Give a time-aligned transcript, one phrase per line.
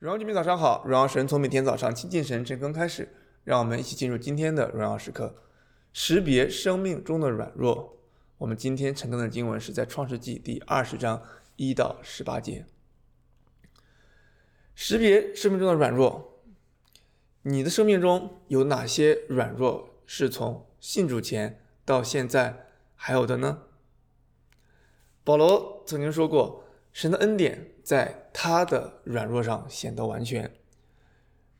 [0.00, 3.06] 荣耀居民早上好，荣耀神从每天早上亲近神晨更开始，
[3.44, 5.34] 让我们一起进入今天的荣耀时刻，
[5.92, 7.98] 识别生命中的软弱。
[8.38, 11.22] 我们今天晨更的经文是在创世纪第二十章
[11.56, 12.64] 一到十八节。
[14.74, 16.40] 识别生命中的软弱，
[17.42, 23.64] 你的生命中有哪些软弱是从信主前到现在还有的呢？
[25.22, 26.64] 保罗曾经说过。
[26.92, 30.52] 神的恩典在他的软弱上显得完全。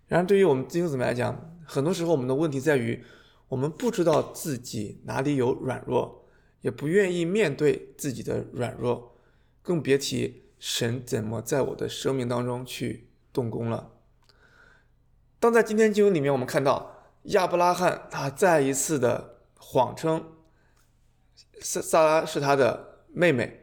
[0.07, 3.05] 然而，对于我们弟兄姊妹来讲，很多时候我们的问题在于，
[3.49, 6.27] 我们不知道自己哪里有软弱，
[6.63, 9.17] 也不愿意面对自己的软弱，
[9.63, 13.93] 更别提神怎么在我的生命当中去动工了。
[15.39, 20.33] 当在今天经文里面，我们看到亚伯拉罕他再一次的谎称
[21.61, 23.60] 萨萨拉是他的妹妹。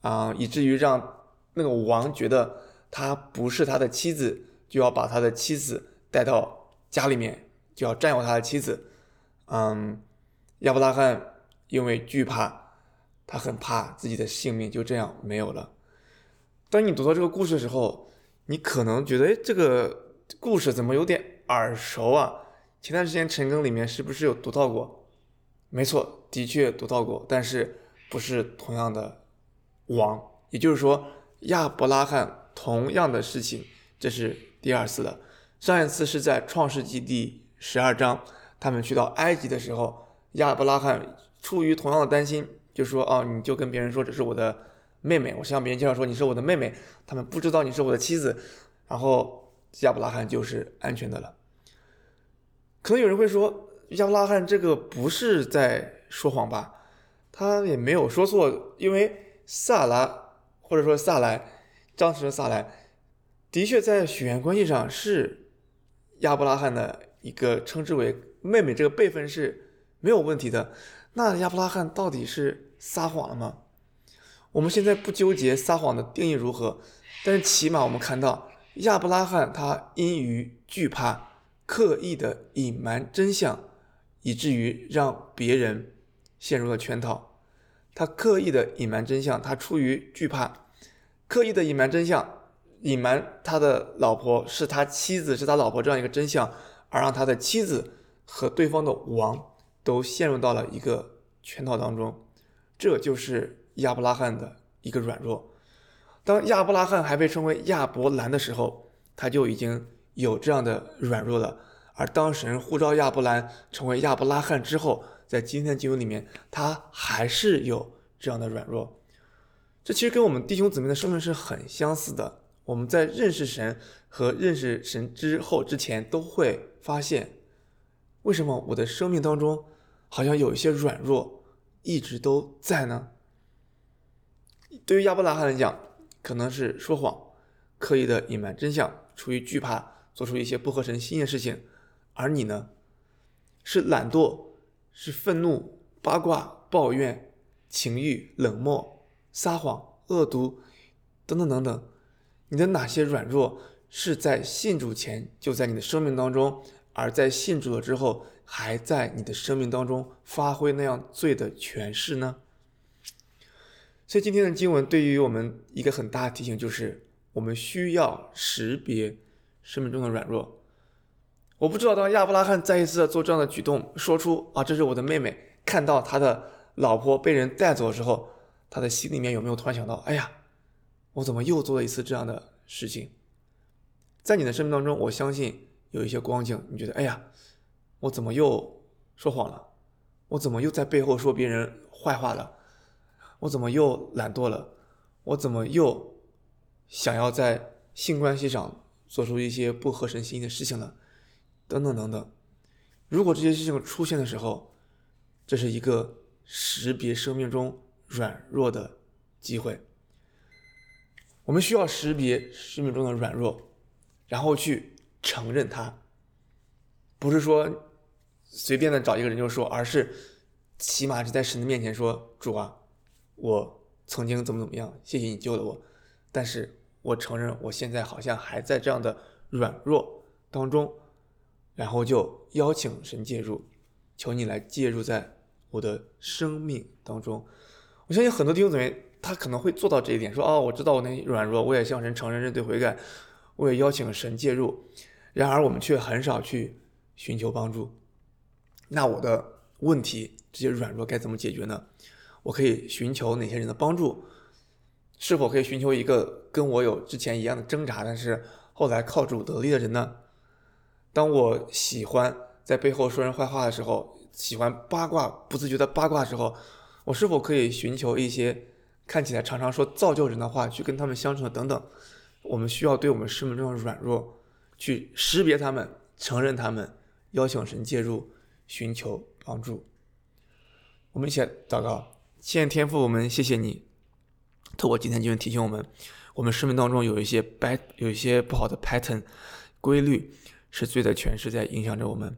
[0.00, 8.90] 啊、以至于让那个王觉得他不是他的妻子，就要把他的妻子带到家里面，就要占有他的妻子。
[9.46, 10.00] 嗯，
[10.60, 11.34] 亚伯拉罕
[11.68, 12.72] 因为惧怕，
[13.26, 15.72] 他很怕自己的性命就这样没有了。
[16.70, 18.10] 当你读到这个故事的时候，
[18.46, 22.36] 你可能觉得，哎，这个故事怎么有点耳熟啊？
[22.80, 25.06] 前段时间陈更里面是不是有读到过？
[25.68, 29.18] 没错，的确读到过，但是不是同样的。
[29.96, 31.06] 王，也就是说，
[31.40, 33.64] 亚伯拉罕同样的事情，
[33.98, 35.18] 这是第二次了。
[35.58, 38.22] 上一次是在创世纪第十二章，
[38.58, 44.56] 他们去到埃及的时候，亚伯拉罕出于同样的担心，就说：“哦，你就跟别人说这是我的
[45.00, 46.72] 妹妹，我向别人介绍说你是我的妹妹，
[47.06, 48.40] 他们不知道你是我的妻子。”
[48.86, 51.34] 然后亚伯拉罕就是安全的了。
[52.82, 56.74] 可能有人会说，亚伯拉罕这个不是在说谎吧？
[57.32, 59.26] 他也没有说错，因为。
[59.52, 61.44] 萨拉，或者说撒莱，
[61.96, 62.70] 当时的撒莱，
[63.50, 65.50] 的确在血缘关系上是
[66.20, 70.72] 亚伯拉罕的一个称之为妹妹，这个辈分是没有问题的。
[71.14, 73.62] 那亚伯拉罕到底是撒谎了吗？
[74.52, 76.80] 我们现在不纠结撒谎的定义如何，
[77.24, 81.32] 但是起码我们看到亚伯拉罕他因于惧怕，
[81.66, 83.58] 刻意的隐瞒真相，
[84.22, 85.96] 以至于让别人
[86.38, 87.29] 陷入了圈套。
[88.00, 90.50] 他刻意的隐瞒真相，他出于惧怕，
[91.28, 92.26] 刻意的隐瞒真相，
[92.80, 96.50] 隐瞒他的老婆是他妻子，是他老婆这样一个真相，
[96.88, 97.92] 而让他的妻子
[98.24, 99.52] 和对方的王
[99.84, 101.10] 都陷入到了一个
[101.42, 102.24] 圈套当中。
[102.78, 105.52] 这就是亚伯拉罕的一个软弱。
[106.24, 111.58] 当亚伯拉罕还被称为亚伯兰的时候，他就已经有这样的软弱了。
[111.92, 119.00] 而当神呼召亚伯兰成为亚伯拉罕之后，在今天的经文里面，他还是有这样的软弱。
[119.84, 122.40] 这其实跟我们弟兄姊妹的生命是很相似的。
[122.64, 127.30] 我们在认识神和认识神之后之前，都会发现，
[128.22, 129.66] 为什么我的生命当中
[130.08, 131.44] 好像有一些软弱
[131.82, 133.10] 一直都在呢？
[134.84, 135.78] 对于亚伯拉罕来讲，
[136.22, 137.16] 可能是说谎，
[137.78, 141.62] 刻意的隐瞒真相，出于惧怕，做出一些不合神心意的事情。
[142.14, 142.70] 而你呢，
[143.62, 144.49] 是懒惰。
[144.92, 147.32] 是愤怒、八卦、抱怨、
[147.68, 150.60] 情欲、冷漠、撒谎、恶毒，
[151.26, 151.84] 等等等等。
[152.48, 156.62] 你的哪些软弱是在信主前就在你的生命当中，
[156.92, 162.36] 而在信主了之后还在你的生命当中发挥那样罪的权势呢？
[164.06, 169.16] 所以今天的经文对于我们一个很大的提醒，就是我们需要识别
[169.62, 170.59] 生命中的软弱。
[171.60, 176.42] 我不知道，当亚伯拉罕再一次做这样的举动，说出“啊，这是我的妹妹”，看到他的
[176.76, 178.30] 老婆被人带走的时候，
[178.70, 180.32] 他的心里面有没有突然想到：“哎呀，
[181.12, 183.10] 我怎么又做了一次这样的事情？”
[184.24, 187.22] 在你的生命当中，我相信有一些光景，你觉得：“哎呀，
[188.00, 188.82] 我怎么又
[189.14, 189.62] 说谎了？
[190.28, 192.52] 我怎么又在背后说别人坏话了？
[193.40, 194.66] 我怎么又懒惰了？
[195.24, 196.16] 我怎么又
[196.88, 200.94] 想要在性关系上做出一些不合神心意的事情了？”
[201.70, 202.32] 等等等等，
[203.08, 204.74] 如果这些事情出现的时候，
[205.46, 208.98] 这是一个识别生命中软弱的
[209.40, 209.80] 机会。
[211.44, 213.70] 我们需要识别生命中的软弱，
[214.26, 215.96] 然后去承认它，
[217.20, 217.84] 不是说
[218.42, 220.12] 随便的找一个人就说，而是
[220.76, 222.78] 起码是在神的面前说：“主啊，
[223.36, 225.80] 我曾经怎么怎么样，谢谢你救了我，
[226.32, 229.16] 但是我承认我现在好像还在这样的
[229.50, 230.92] 软弱当中。”
[231.80, 233.64] 然后就邀请神介入，
[234.14, 235.34] 求你来介入在
[235.70, 237.42] 我的生命当中。
[238.06, 242.98] 我相信很多弟兄姊妹他可能会做到这一点，说：“哦，我知道我那软弱，我也向神承认认罪悔改，
[243.56, 244.78] 我也邀请神介入，
[245.32, 246.82] 然而我们却很少去
[247.16, 247.90] 寻求帮助。
[248.88, 249.42] 那我的
[249.78, 251.86] 问题，这些软弱该怎么解决呢？
[252.42, 254.22] 我可以寻求哪些人的帮助？
[255.18, 258.44] 是否可以寻求一个跟我有之前一样的挣扎，但是
[258.74, 260.16] 后来靠主得力的人呢？
[261.12, 266.54] 当我喜欢在背后说人坏话的时候，喜欢八卦，不自觉的八卦的时候，
[267.04, 268.66] 我是否可以寻求一些
[269.06, 271.82] 看起来常常说造就人的话，去跟他们相处等等？
[272.42, 274.40] 我们需要对我们生命中的软弱
[274.78, 276.94] 去识别他们，承认他们，
[277.32, 278.30] 邀请神介入，
[278.66, 279.84] 寻求帮助。
[281.12, 283.84] 我们一起祷告，亲爱天父，我们谢谢你。
[284.78, 285.84] 透过今天经文提醒我们，
[286.34, 289.22] 我们生命当中有一些 bad，有一些不好的 pattern
[289.80, 290.32] 规律，
[290.70, 292.36] 是罪的权势在影响着我们。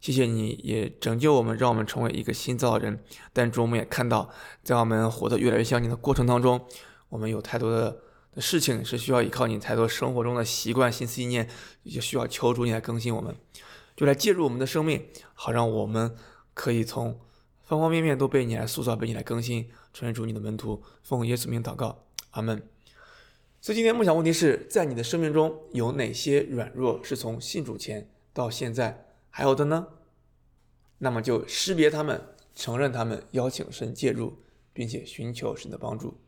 [0.00, 3.02] 谢谢你也拯救我们，让我们成为一个新造人。
[3.32, 4.30] 但是我们也看到，
[4.64, 6.60] 在我们活得越来越像你的过程当中，
[7.08, 7.98] 我们有太多的
[8.34, 11.48] 的事情是需要依靠你，太多生活中的习惯、心思意念，
[11.84, 13.36] 也需要求主你来更新我们，
[13.94, 16.16] 就来介入我们的生命，好让我们
[16.52, 17.20] 可以从
[17.62, 19.68] 方方面面都被你来塑造，被你来更新。
[19.92, 22.62] 成为主你的门徒，奉耶稣名祷告，阿门。
[23.62, 29.86] 所以今天梦想问题是在你的生命中有哪些软弱是从信主前到现在还有的呢？
[30.98, 32.20] 那么就识别他们，
[32.56, 34.42] 承认他们，邀请神介入，
[34.72, 36.18] 并且寻求神的帮助。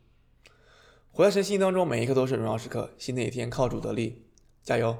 [1.10, 2.94] 活在神心当中，每一刻都是荣耀时刻。
[2.98, 4.22] 新的一天靠主得力，
[4.62, 4.96] 加油！